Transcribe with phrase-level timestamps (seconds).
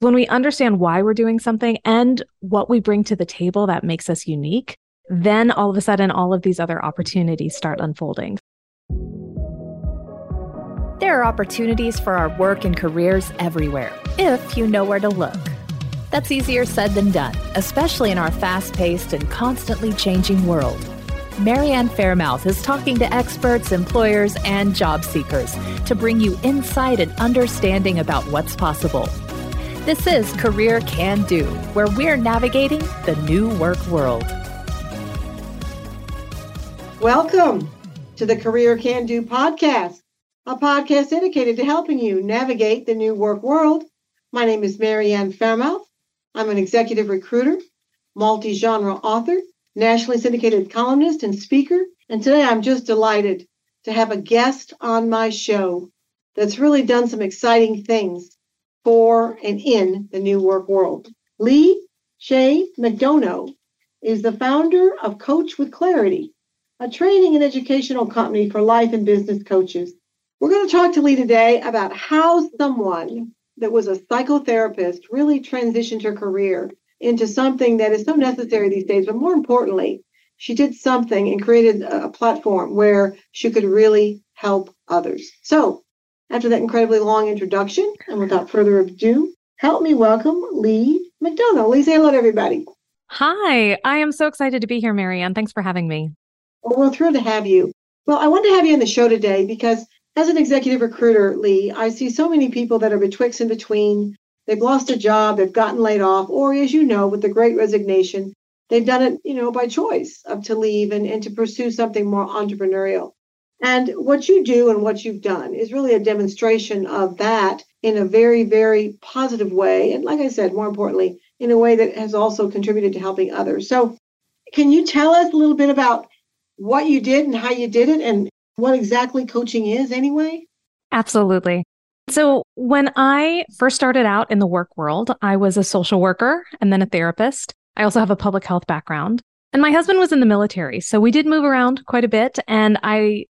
[0.00, 3.82] When we understand why we're doing something and what we bring to the table that
[3.82, 4.76] makes us unique,
[5.08, 8.36] then all of a sudden, all of these other opportunities start unfolding.
[11.00, 15.34] There are opportunities for our work and careers everywhere, if you know where to look.
[16.10, 20.78] That's easier said than done, especially in our fast paced and constantly changing world.
[21.40, 25.56] Marianne Faremouth is talking to experts, employers, and job seekers
[25.86, 29.08] to bring you insight and understanding about what's possible.
[29.86, 34.24] This is Career Can Do, where we're navigating the new work world.
[37.00, 37.70] Welcome
[38.16, 40.00] to the Career Can Do podcast,
[40.44, 43.84] a podcast dedicated to helping you navigate the new work world.
[44.32, 45.86] My name is Marianne Faremouth.
[46.34, 47.60] I'm an executive recruiter,
[48.16, 49.36] multi genre author,
[49.76, 51.78] nationally syndicated columnist, and speaker.
[52.08, 53.46] And today I'm just delighted
[53.84, 55.92] to have a guest on my show
[56.34, 58.35] that's really done some exciting things
[58.86, 61.08] for and in the new work world.
[61.40, 61.88] Lee
[62.20, 63.52] Chaix McDonough
[64.00, 66.32] is the founder of Coach with Clarity,
[66.78, 69.92] a training and educational company for life and business coaches.
[70.38, 75.40] We're going to talk to Lee today about how someone that was a psychotherapist really
[75.40, 79.06] transitioned her career into something that is so necessary these days.
[79.06, 80.04] But more importantly,
[80.36, 85.28] she did something and created a platform where she could really help others.
[85.42, 85.82] So,
[86.30, 91.68] after that incredibly long introduction, and without further ado, help me welcome Lee McDonough.
[91.68, 92.64] Lee, say hello to everybody.
[93.10, 95.34] Hi, I am so excited to be here, Marianne.
[95.34, 96.12] Thanks for having me.
[96.62, 97.72] Well, we're thrilled to have you.
[98.06, 101.36] Well, I wanted to have you on the show today because as an executive recruiter,
[101.36, 105.36] Lee, I see so many people that are betwixt and between They've lost a job,
[105.36, 108.32] they've gotten laid off, or as you know, with the great resignation,
[108.68, 112.06] they've done it, you know, by choice of to leave and, and to pursue something
[112.06, 113.12] more entrepreneurial.
[113.62, 117.96] And what you do and what you've done is really a demonstration of that in
[117.96, 119.92] a very, very positive way.
[119.92, 123.32] And like I said, more importantly, in a way that has also contributed to helping
[123.32, 123.68] others.
[123.68, 123.96] So,
[124.52, 126.06] can you tell us a little bit about
[126.56, 130.44] what you did and how you did it and what exactly coaching is, anyway?
[130.92, 131.64] Absolutely.
[132.08, 136.44] So, when I first started out in the work world, I was a social worker
[136.60, 137.54] and then a therapist.
[137.76, 139.22] I also have a public health background.
[139.52, 140.80] And my husband was in the military.
[140.80, 142.38] So, we did move around quite a bit.
[142.46, 143.26] And I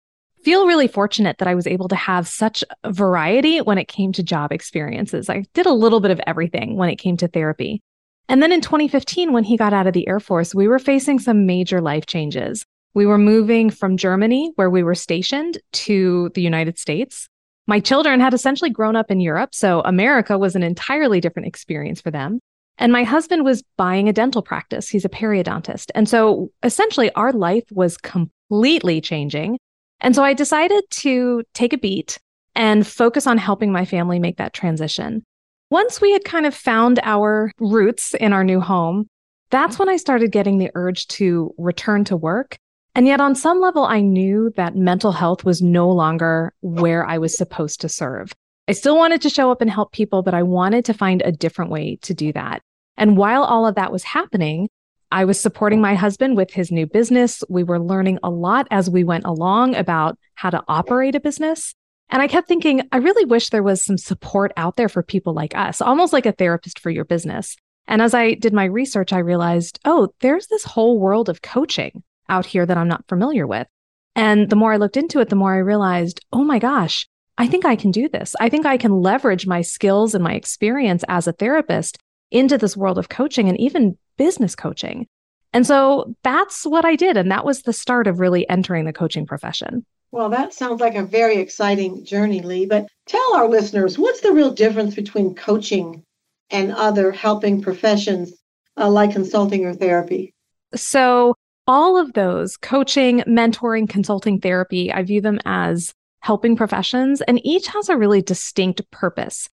[0.45, 4.23] feel really fortunate that I was able to have such variety when it came to
[4.23, 5.31] job experiences.
[5.31, 7.81] I did a little bit of everything when it came to therapy.
[8.29, 11.19] And then in 2015, when he got out of the Air Force, we were facing
[11.19, 12.65] some major life changes.
[12.95, 17.29] We were moving from Germany, where we were stationed, to the United States.
[17.67, 22.01] My children had essentially grown up in Europe, so America was an entirely different experience
[22.01, 22.41] for them.
[22.79, 24.89] And my husband was buying a dental practice.
[24.89, 25.91] He's a periodontist.
[25.95, 29.59] And so essentially, our life was completely changing.
[30.01, 32.19] And so I decided to take a beat
[32.55, 35.25] and focus on helping my family make that transition.
[35.71, 39.07] Once we had kind of found our roots in our new home,
[39.51, 42.57] that's when I started getting the urge to return to work
[42.97, 47.19] and yet, on some level, I knew that mental health was no longer where I
[47.19, 48.33] was supposed to serve.
[48.69, 51.33] I still wanted to show up and help people, but I wanted to find a
[51.33, 52.63] different way to do that.
[52.97, 54.69] And while all of that was happening,
[55.15, 57.45] I was supporting my husband with his new business.
[57.49, 61.73] We were learning a lot as we went along about how to operate a business.
[62.09, 65.33] And I kept thinking, I really wish there was some support out there for people
[65.33, 67.57] like us, almost like a therapist for your business.
[67.87, 72.03] And as I did my research, I realized, oh, there's this whole world of coaching
[72.29, 73.69] out here that I'm not familiar with.
[74.17, 77.07] And the more I looked into it, the more I realized, oh my gosh,
[77.39, 78.35] I think I can do this.
[78.41, 81.99] I think I can leverage my skills and my experience as a therapist
[82.33, 85.07] into this world of coaching and even business coaching.
[85.53, 87.17] And so that's what I did.
[87.17, 89.87] And that was the start of really entering the coaching profession.
[90.11, 92.67] Well, that sounds like a very exciting journey, Lee.
[92.67, 96.05] But tell our listeners what's the real difference between coaching
[96.51, 98.33] and other helping professions
[98.77, 100.35] uh, like consulting or therapy?
[100.75, 101.35] So,
[101.67, 107.67] all of those coaching, mentoring, consulting, therapy, I view them as helping professions, and each
[107.69, 109.49] has a really distinct purpose.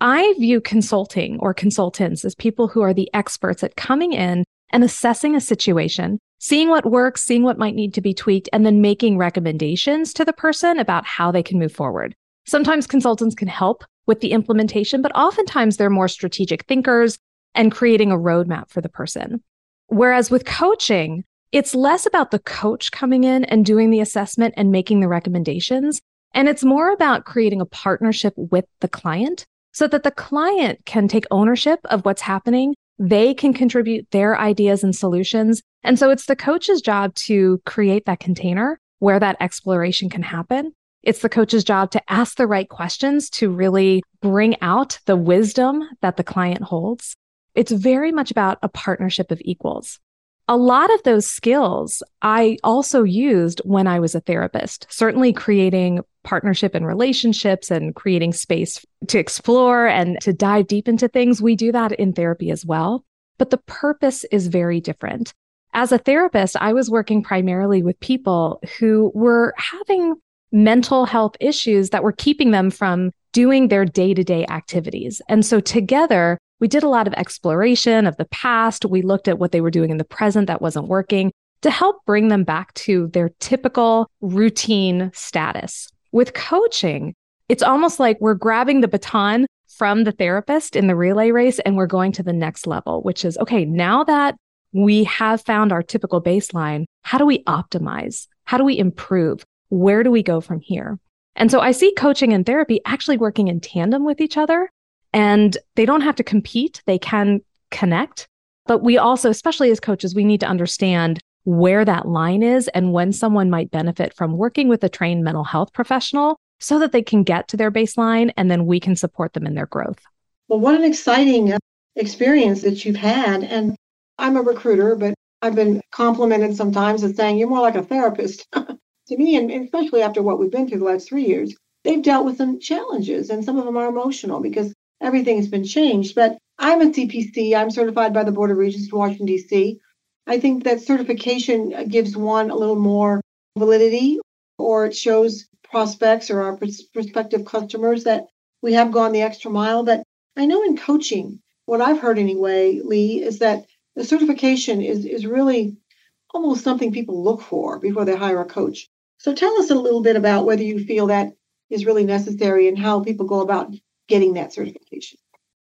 [0.00, 4.84] I view consulting or consultants as people who are the experts at coming in and
[4.84, 8.82] assessing a situation, seeing what works, seeing what might need to be tweaked, and then
[8.82, 12.14] making recommendations to the person about how they can move forward.
[12.46, 17.18] Sometimes consultants can help with the implementation, but oftentimes they're more strategic thinkers
[17.54, 19.42] and creating a roadmap for the person.
[19.86, 24.70] Whereas with coaching, it's less about the coach coming in and doing the assessment and
[24.70, 26.02] making the recommendations.
[26.34, 29.46] And it's more about creating a partnership with the client
[29.76, 32.74] so that the client can take ownership of what's happening.
[32.98, 35.60] They can contribute their ideas and solutions.
[35.82, 40.72] And so it's the coach's job to create that container where that exploration can happen.
[41.02, 45.82] It's the coach's job to ask the right questions to really bring out the wisdom
[46.00, 47.14] that the client holds.
[47.54, 50.00] It's very much about a partnership of equals.
[50.48, 56.00] A lot of those skills I also used when I was a therapist, certainly creating
[56.22, 61.42] partnership and relationships and creating space to explore and to dive deep into things.
[61.42, 63.04] We do that in therapy as well.
[63.38, 65.34] But the purpose is very different.
[65.74, 70.14] As a therapist, I was working primarily with people who were having
[70.52, 75.20] mental health issues that were keeping them from doing their day to day activities.
[75.28, 78.84] And so together, we did a lot of exploration of the past.
[78.84, 81.32] We looked at what they were doing in the present that wasn't working
[81.62, 85.88] to help bring them back to their typical routine status.
[86.12, 87.14] With coaching,
[87.48, 91.76] it's almost like we're grabbing the baton from the therapist in the relay race and
[91.76, 94.36] we're going to the next level, which is okay, now that
[94.72, 98.26] we have found our typical baseline, how do we optimize?
[98.44, 99.44] How do we improve?
[99.68, 100.98] Where do we go from here?
[101.34, 104.70] And so I see coaching and therapy actually working in tandem with each other.
[105.16, 107.40] And they don't have to compete, they can
[107.70, 108.28] connect.
[108.66, 112.92] But we also, especially as coaches, we need to understand where that line is and
[112.92, 117.00] when someone might benefit from working with a trained mental health professional so that they
[117.00, 120.02] can get to their baseline and then we can support them in their growth.
[120.48, 121.58] Well, what an exciting uh,
[121.94, 123.42] experience that you've had.
[123.42, 123.74] And
[124.18, 128.46] I'm a recruiter, but I've been complimented sometimes as saying you're more like a therapist.
[128.52, 131.54] to me, and especially after what we've been through the last three years,
[131.84, 135.64] they've dealt with some challenges, and some of them are emotional because everything has been
[135.64, 136.14] changed.
[136.14, 137.54] But I'm a CPC.
[137.54, 139.78] I'm certified by the Board of Regents in Washington, D.C.
[140.26, 143.20] I think that certification gives one a little more
[143.58, 144.18] validity,
[144.58, 146.58] or it shows prospects or our
[146.92, 148.26] prospective customers that
[148.62, 149.84] we have gone the extra mile.
[149.84, 150.02] But
[150.36, 155.26] I know in coaching, what I've heard anyway, Lee, is that the certification is, is
[155.26, 155.76] really
[156.34, 158.88] almost something people look for before they hire a coach.
[159.18, 161.32] So tell us a little bit about whether you feel that
[161.70, 163.74] is really necessary and how people go about
[164.08, 165.18] getting that certification.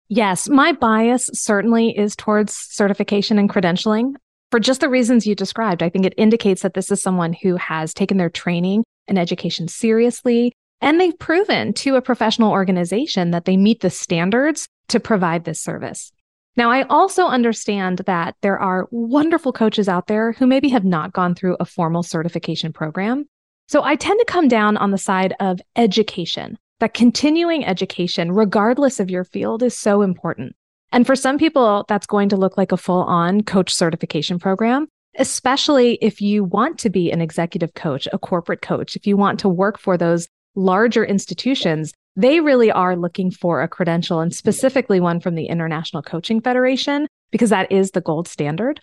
[0.07, 4.15] Yes, my bias certainly is towards certification and credentialing
[4.51, 5.81] for just the reasons you described.
[5.81, 9.67] I think it indicates that this is someone who has taken their training and education
[9.67, 10.51] seriously,
[10.81, 15.61] and they've proven to a professional organization that they meet the standards to provide this
[15.61, 16.11] service.
[16.57, 21.13] Now, I also understand that there are wonderful coaches out there who maybe have not
[21.13, 23.25] gone through a formal certification program.
[23.69, 29.00] So I tend to come down on the side of education, that continuing education, regardless
[29.00, 30.54] of your field, is so important.
[30.92, 34.88] And for some people, that's going to look like a full on coach certification program,
[35.18, 39.39] especially if you want to be an executive coach, a corporate coach, if you want
[39.39, 45.00] to work for those larger institutions they really are looking for a credential and specifically
[45.00, 48.81] one from the International Coaching Federation because that is the gold standard.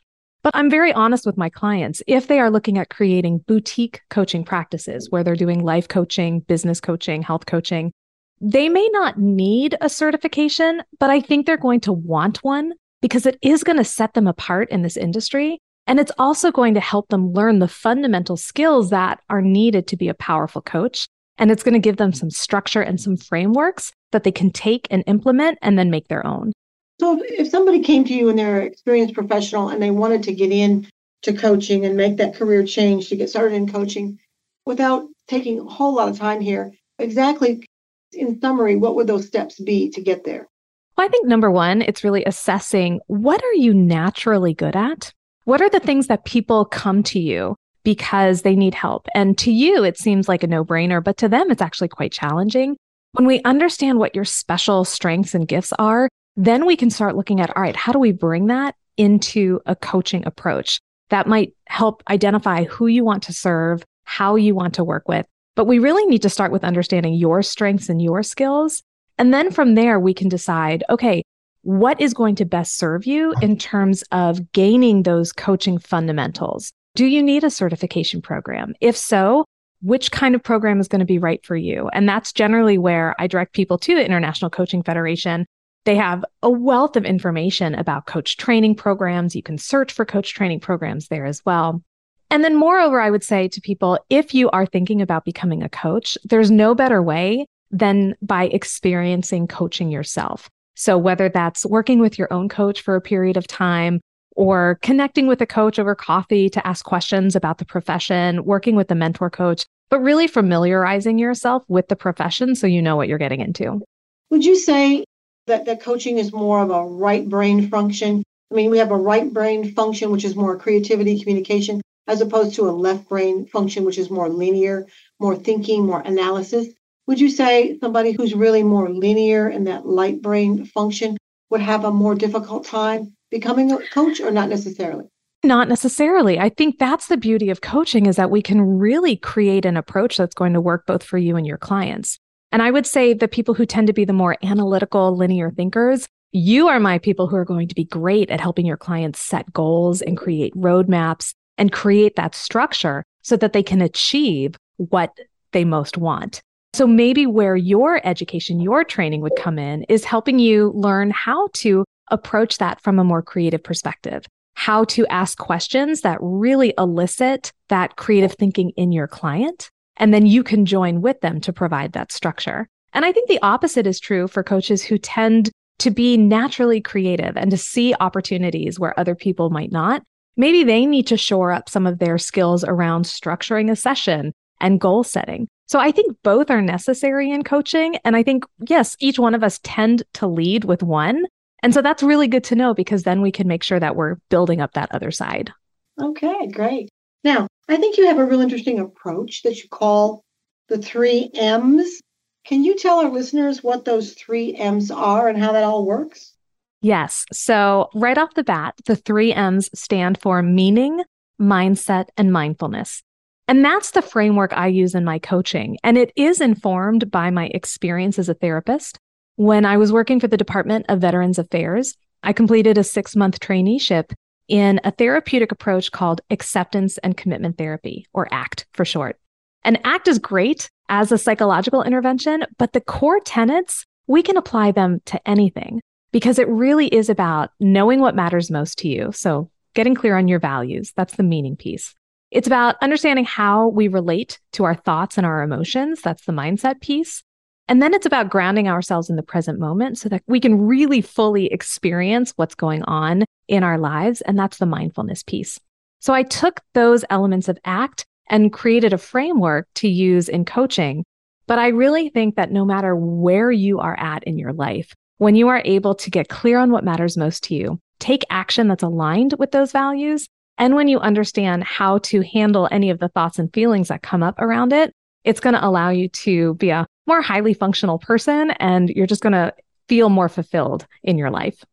[0.48, 2.02] But I'm very honest with my clients.
[2.06, 6.80] If they are looking at creating boutique coaching practices where they're doing life coaching, business
[6.80, 7.92] coaching, health coaching,
[8.40, 12.72] they may not need a certification, but I think they're going to want one
[13.02, 15.58] because it is going to set them apart in this industry.
[15.86, 19.98] And it's also going to help them learn the fundamental skills that are needed to
[19.98, 23.92] be a powerful coach and it's going to give them some structure and some frameworks
[24.12, 26.52] that they can take and implement and then make their own.
[27.00, 30.34] So if somebody came to you and they're an experienced professional and they wanted to
[30.34, 30.88] get in
[31.22, 34.18] to coaching and make that career change to get started in coaching
[34.66, 37.66] without taking a whole lot of time here, exactly
[38.12, 40.48] in summary, what would those steps be to get there?
[40.96, 45.12] Well, I think number one, it's really assessing what are you naturally good at?
[45.44, 47.54] What are the things that people come to you
[47.88, 49.06] because they need help.
[49.14, 52.12] And to you, it seems like a no brainer, but to them, it's actually quite
[52.12, 52.76] challenging.
[53.12, 57.40] When we understand what your special strengths and gifts are, then we can start looking
[57.40, 60.80] at all right, how do we bring that into a coaching approach
[61.10, 65.26] that might help identify who you want to serve, how you want to work with.
[65.56, 68.82] But we really need to start with understanding your strengths and your skills.
[69.18, 71.22] And then from there, we can decide okay,
[71.62, 76.72] what is going to best serve you in terms of gaining those coaching fundamentals?
[76.94, 78.74] Do you need a certification program?
[78.80, 79.44] If so,
[79.82, 81.88] which kind of program is going to be right for you?
[81.88, 85.46] And that's generally where I direct people to the International Coaching Federation.
[85.88, 89.34] They have a wealth of information about coach training programs.
[89.34, 91.82] You can search for coach training programs there as well.
[92.30, 95.68] And then, moreover, I would say to people if you are thinking about becoming a
[95.70, 100.50] coach, there's no better way than by experiencing coaching yourself.
[100.76, 104.02] So, whether that's working with your own coach for a period of time,
[104.36, 108.90] or connecting with a coach over coffee to ask questions about the profession, working with
[108.90, 113.16] a mentor coach, but really familiarizing yourself with the profession so you know what you're
[113.16, 113.80] getting into.
[114.28, 115.06] Would you say
[115.48, 118.22] that, that coaching is more of a right brain function?
[118.50, 122.54] I mean, we have a right brain function, which is more creativity, communication, as opposed
[122.54, 124.86] to a left brain function, which is more linear,
[125.20, 126.68] more thinking, more analysis.
[127.06, 131.16] Would you say somebody who's really more linear in that light brain function
[131.50, 135.06] would have a more difficult time becoming a coach or not necessarily?
[135.44, 136.38] Not necessarily.
[136.38, 140.16] I think that's the beauty of coaching is that we can really create an approach
[140.16, 142.18] that's going to work both for you and your clients.
[142.52, 146.08] And I would say the people who tend to be the more analytical, linear thinkers,
[146.32, 149.52] you are my people who are going to be great at helping your clients set
[149.52, 155.16] goals and create roadmaps and create that structure so that they can achieve what
[155.52, 156.40] they most want.
[156.74, 161.48] So maybe where your education, your training would come in is helping you learn how
[161.54, 164.26] to approach that from a more creative perspective
[164.58, 169.70] how to ask questions that really elicit that creative thinking in your client.
[169.98, 172.68] And then you can join with them to provide that structure.
[172.92, 177.36] And I think the opposite is true for coaches who tend to be naturally creative
[177.36, 180.02] and to see opportunities where other people might not.
[180.36, 184.80] Maybe they need to shore up some of their skills around structuring a session and
[184.80, 185.48] goal setting.
[185.66, 187.96] So I think both are necessary in coaching.
[188.04, 191.24] And I think, yes, each one of us tend to lead with one,
[191.62, 194.16] and so that's really good to know because then we can make sure that we're
[194.28, 195.52] building up that other side.
[196.00, 196.88] Okay, great.
[197.24, 200.22] Now, I think you have a real interesting approach that you call
[200.68, 202.00] the three M's.
[202.44, 206.34] Can you tell our listeners what those three M's are and how that all works?
[206.80, 207.24] Yes.
[207.32, 211.02] So, right off the bat, the three M's stand for meaning,
[211.40, 213.02] mindset, and mindfulness.
[213.48, 215.78] And that's the framework I use in my coaching.
[215.82, 218.98] And it is informed by my experience as a therapist,
[219.38, 223.38] when I was working for the Department of Veterans Affairs, I completed a six month
[223.38, 224.12] traineeship
[224.48, 229.18] in a therapeutic approach called acceptance and commitment therapy, or ACT for short.
[229.62, 234.72] And ACT is great as a psychological intervention, but the core tenets, we can apply
[234.72, 235.80] them to anything
[236.12, 239.12] because it really is about knowing what matters most to you.
[239.12, 241.94] So, getting clear on your values, that's the meaning piece.
[242.30, 246.80] It's about understanding how we relate to our thoughts and our emotions, that's the mindset
[246.80, 247.22] piece.
[247.68, 251.02] And then it's about grounding ourselves in the present moment so that we can really
[251.02, 254.22] fully experience what's going on in our lives.
[254.22, 255.60] And that's the mindfulness piece.
[256.00, 261.04] So I took those elements of ACT and created a framework to use in coaching.
[261.46, 265.34] But I really think that no matter where you are at in your life, when
[265.34, 268.82] you are able to get clear on what matters most to you, take action that's
[268.82, 273.38] aligned with those values, and when you understand how to handle any of the thoughts
[273.38, 274.92] and feelings that come up around it,
[275.24, 279.22] it's going to allow you to be a more highly functional person and you're just
[279.22, 279.52] going to
[279.88, 281.64] feel more fulfilled in your life.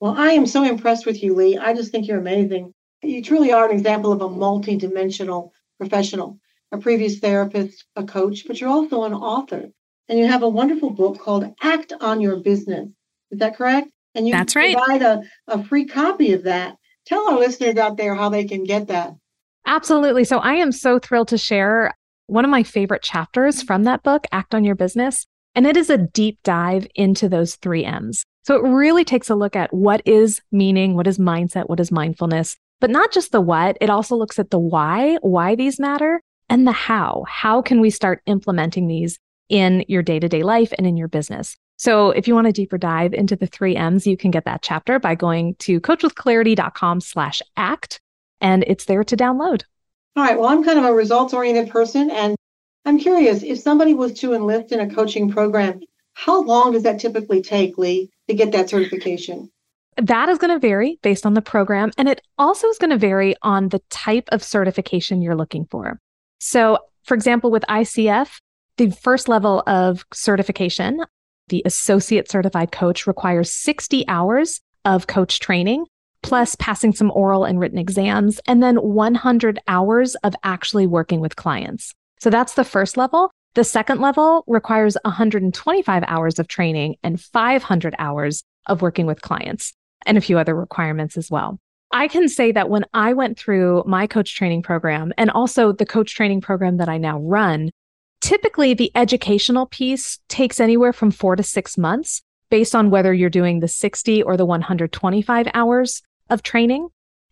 [0.00, 1.58] Well, I am so impressed with you, Lee.
[1.58, 2.72] I just think you're amazing.
[3.02, 6.38] You truly are an example of a multi-dimensional professional,
[6.72, 9.70] a previous therapist, a coach, but you're also an author.
[10.08, 12.88] And you have a wonderful book called Act on Your Business.
[13.30, 13.88] Is that correct?
[14.14, 14.76] And you That's right.
[14.76, 16.76] provide a, a free copy of that.
[17.06, 19.14] Tell our listeners out there how they can get that.
[19.66, 20.24] Absolutely.
[20.24, 21.94] So I am so thrilled to share
[22.26, 25.26] one of my favorite chapters from that book, Act on Your Business.
[25.54, 28.24] And it is a deep dive into those three M's.
[28.44, 31.92] So it really takes a look at what is meaning, what is mindset, what is
[31.92, 36.20] mindfulness, but not just the what, it also looks at the why, why these matter,
[36.48, 37.24] and the how.
[37.28, 41.08] How can we start implementing these in your day to day life and in your
[41.08, 41.56] business?
[41.76, 44.62] So if you want a deeper dive into the three M's, you can get that
[44.62, 48.00] chapter by going to coachwithclarity.com slash act,
[48.40, 49.62] and it's there to download.
[50.16, 50.38] All right.
[50.38, 52.10] Well, I'm kind of a results oriented person.
[52.10, 52.36] And
[52.84, 55.80] I'm curious if somebody was to enlist in a coaching program,
[56.12, 59.50] how long does that typically take, Lee, to get that certification?
[59.96, 61.90] That is going to vary based on the program.
[61.98, 65.98] And it also is going to vary on the type of certification you're looking for.
[66.38, 68.38] So, for example, with ICF,
[68.76, 71.04] the first level of certification,
[71.48, 75.86] the associate certified coach requires 60 hours of coach training
[76.24, 81.36] plus passing some oral and written exams, and then 100 hours of actually working with
[81.36, 81.94] clients.
[82.18, 83.30] So that's the first level.
[83.52, 89.74] The second level requires 125 hours of training and 500 hours of working with clients,
[90.06, 91.58] and a few other requirements as well.
[91.92, 95.84] I can say that when I went through my coach training program and also the
[95.84, 97.70] coach training program that I now run,
[98.22, 103.28] typically the educational piece takes anywhere from four to six months based on whether you're
[103.28, 106.88] doing the 60 or the 125 hours of training.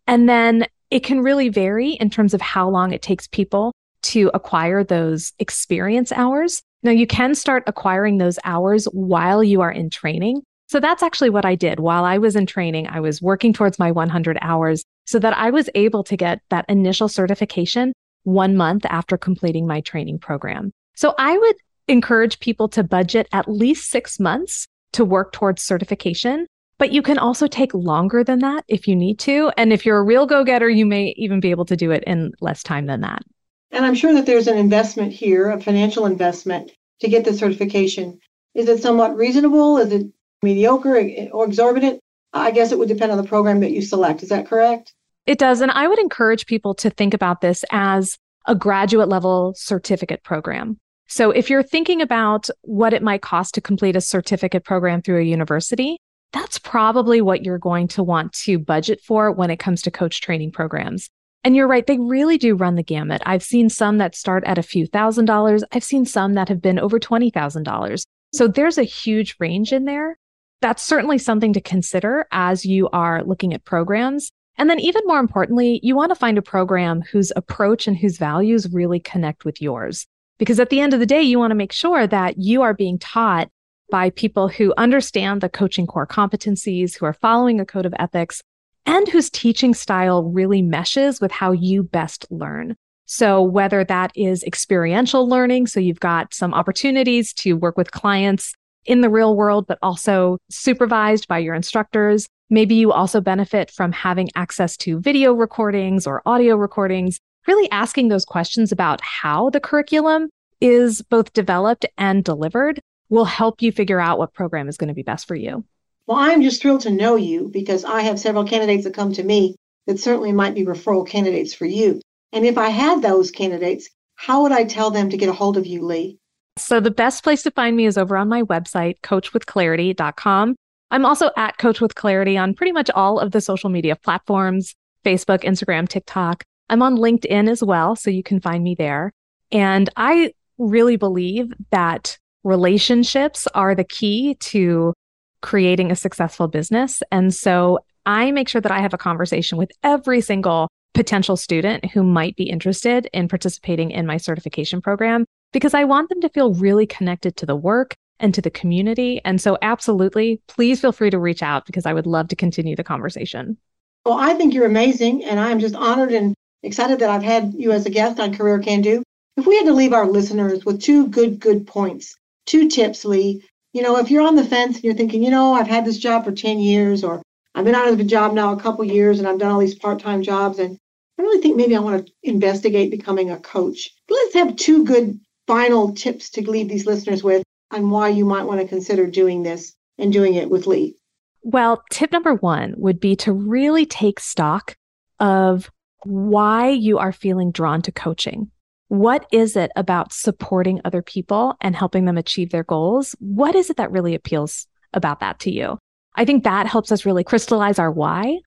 [0.06, 3.72] And then it can really vary in terms of how long it takes people
[4.02, 6.62] to acquire those experience hours.
[6.82, 10.42] Now, you can start acquiring those hours while you are in training.
[10.68, 11.80] So that's actually what I did.
[11.80, 15.50] While I was in training, I was working towards my 100 hours so that I
[15.50, 17.92] was able to get that initial certification
[18.24, 20.72] one month after completing my training program.
[20.94, 21.56] So I would
[21.88, 26.46] encourage people to budget at least six months to work towards certification
[26.82, 29.52] But you can also take longer than that if you need to.
[29.56, 32.02] And if you're a real go getter, you may even be able to do it
[32.08, 33.22] in less time than that.
[33.70, 38.18] And I'm sure that there's an investment here, a financial investment to get the certification.
[38.56, 39.78] Is it somewhat reasonable?
[39.78, 40.08] Is it
[40.42, 40.96] mediocre
[41.30, 42.00] or exorbitant?
[42.32, 44.24] I guess it would depend on the program that you select.
[44.24, 44.92] Is that correct?
[45.24, 45.60] It does.
[45.60, 50.78] And I would encourage people to think about this as a graduate level certificate program.
[51.06, 55.20] So if you're thinking about what it might cost to complete a certificate program through
[55.20, 55.98] a university,
[56.32, 60.20] that's probably what you're going to want to budget for when it comes to coach
[60.20, 61.08] training programs.
[61.44, 63.20] And you're right, they really do run the gamut.
[63.26, 65.64] I've seen some that start at a few thousand dollars.
[65.72, 68.04] I've seen some that have been over $20,000.
[68.32, 70.16] So there's a huge range in there.
[70.60, 74.30] That's certainly something to consider as you are looking at programs.
[74.56, 78.18] And then, even more importantly, you want to find a program whose approach and whose
[78.18, 80.06] values really connect with yours.
[80.38, 82.74] Because at the end of the day, you want to make sure that you are
[82.74, 83.48] being taught
[83.92, 88.42] by people who understand the coaching core competencies, who are following a code of ethics,
[88.86, 92.74] and whose teaching style really meshes with how you best learn.
[93.04, 98.54] So, whether that is experiential learning, so you've got some opportunities to work with clients
[98.86, 102.26] in the real world, but also supervised by your instructors.
[102.48, 108.08] Maybe you also benefit from having access to video recordings or audio recordings, really asking
[108.08, 110.30] those questions about how the curriculum
[110.62, 112.80] is both developed and delivered
[113.12, 115.64] will help you figure out what program is going to be best for you.
[116.06, 119.22] Well, I'm just thrilled to know you because I have several candidates that come to
[119.22, 119.54] me
[119.86, 122.00] that certainly might be referral candidates for you.
[122.32, 125.58] And if I had those candidates, how would I tell them to get a hold
[125.58, 126.18] of you, Lee?
[126.56, 130.56] So the best place to find me is over on my website, coachwithclarity.com.
[130.90, 134.74] I'm also at Coach with Clarity on pretty much all of the social media platforms
[135.04, 136.44] Facebook, Instagram, TikTok.
[136.70, 139.12] I'm on LinkedIn as well, so you can find me there.
[139.50, 144.94] And I really believe that relationships are the key to
[145.40, 147.02] creating a successful business.
[147.10, 151.90] And so I make sure that I have a conversation with every single potential student
[151.90, 156.28] who might be interested in participating in my certification program because I want them to
[156.28, 159.20] feel really connected to the work and to the community.
[159.24, 162.76] And so, absolutely, please feel free to reach out because I would love to continue
[162.76, 163.56] the conversation.
[164.04, 165.24] Well, I think you're amazing.
[165.24, 168.58] And I'm just honored and excited that I've had you as a guest on Career
[168.58, 169.02] Can Do.
[169.36, 173.44] If we had to leave our listeners with two good, good points, two tips, Lee,
[173.72, 175.98] you know, if you're on the fence and you're thinking, you know, I've had this
[175.98, 177.22] job for 10 years or
[177.54, 179.74] I've been out of the job now a couple years and I've done all these
[179.74, 180.78] part-time jobs and
[181.18, 183.90] I really think maybe I want to investigate becoming a coach.
[184.08, 188.44] Let's have two good final tips to leave these listeners with on why you might
[188.44, 190.96] want to consider doing this and doing it with Lee.
[191.42, 194.76] Well, tip number one would be to really take stock
[195.18, 195.70] of
[196.04, 198.50] why you are feeling drawn to coaching.
[198.92, 203.16] What is it about supporting other people and helping them achieve their goals?
[203.20, 205.78] What is it that really appeals about that to you?
[206.14, 208.40] I think that helps us really crystallize our why.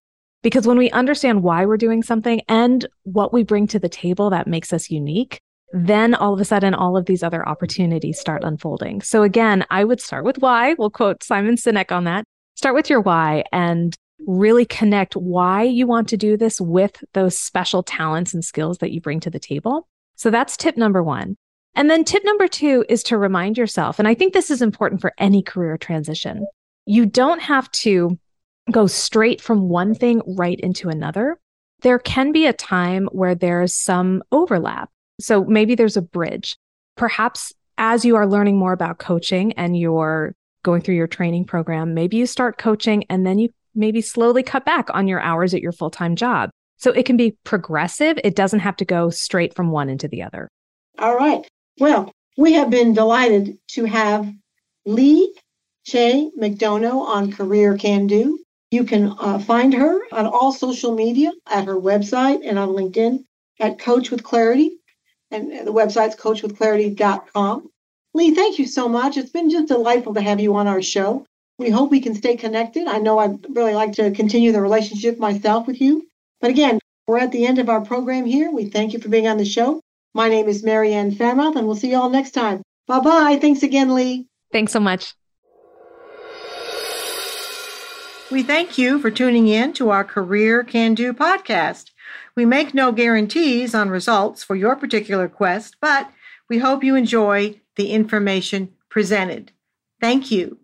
[0.43, 4.29] Because when we understand why we're doing something and what we bring to the table
[4.29, 5.39] that makes us unique,
[5.73, 9.01] then all of a sudden all of these other opportunities start unfolding.
[9.01, 10.75] So again, I would start with why.
[10.75, 12.23] We'll quote Simon Sinek on that.
[12.53, 13.95] Start with your why and
[14.27, 18.91] really connect why you want to do this with those special talents and skills that
[18.91, 19.88] you bring to the table.
[20.15, 21.36] So that's tip number one.
[21.75, 25.01] And then tip number two is to remind yourself, and I think this is important
[25.01, 26.45] for any career transition.
[26.86, 28.17] You don't have to
[28.71, 31.38] go straight from one thing right into another.
[31.82, 34.89] There can be a time where there's some overlap.
[35.19, 36.58] So maybe there's a bridge.
[36.95, 41.93] Perhaps as you are learning more about coaching and you're going through your training program,
[41.93, 45.62] maybe you start coaching and then you maybe slowly cut back on your hours at
[45.62, 46.49] your full time job.
[46.77, 48.19] So it can be progressive.
[48.23, 50.49] It doesn't have to go straight from one into the other.
[50.99, 51.47] All right.
[51.79, 54.31] Well, we have been delighted to have
[54.85, 55.33] Lee
[55.85, 58.39] Chaix McDonough on Career Can Do.
[58.71, 63.23] You can uh, find her on all social media at her website and on LinkedIn
[63.59, 64.77] at Coach with Clarity
[65.31, 67.69] and the website's coachwithclarity.com.
[68.13, 69.17] Lee, thank you so much.
[69.17, 71.25] It's been just delightful to have you on our show.
[71.57, 72.88] We hope we can stay connected.
[72.88, 76.07] I know I'd really like to continue the relationship myself with you.
[76.41, 78.51] But again, we're at the end of our program here.
[78.51, 79.81] We thank you for being on the show.
[80.13, 82.61] My name is Marianne Faremouth, and we'll see you all next time.
[82.87, 83.37] Bye bye.
[83.39, 84.27] Thanks again, Lee.
[84.51, 85.13] Thanks so much.
[88.31, 91.91] We thank you for tuning in to our Career Can Do podcast.
[92.35, 96.09] We make no guarantees on results for your particular quest, but
[96.49, 99.51] we hope you enjoy the information presented.
[100.01, 100.57] Thank you.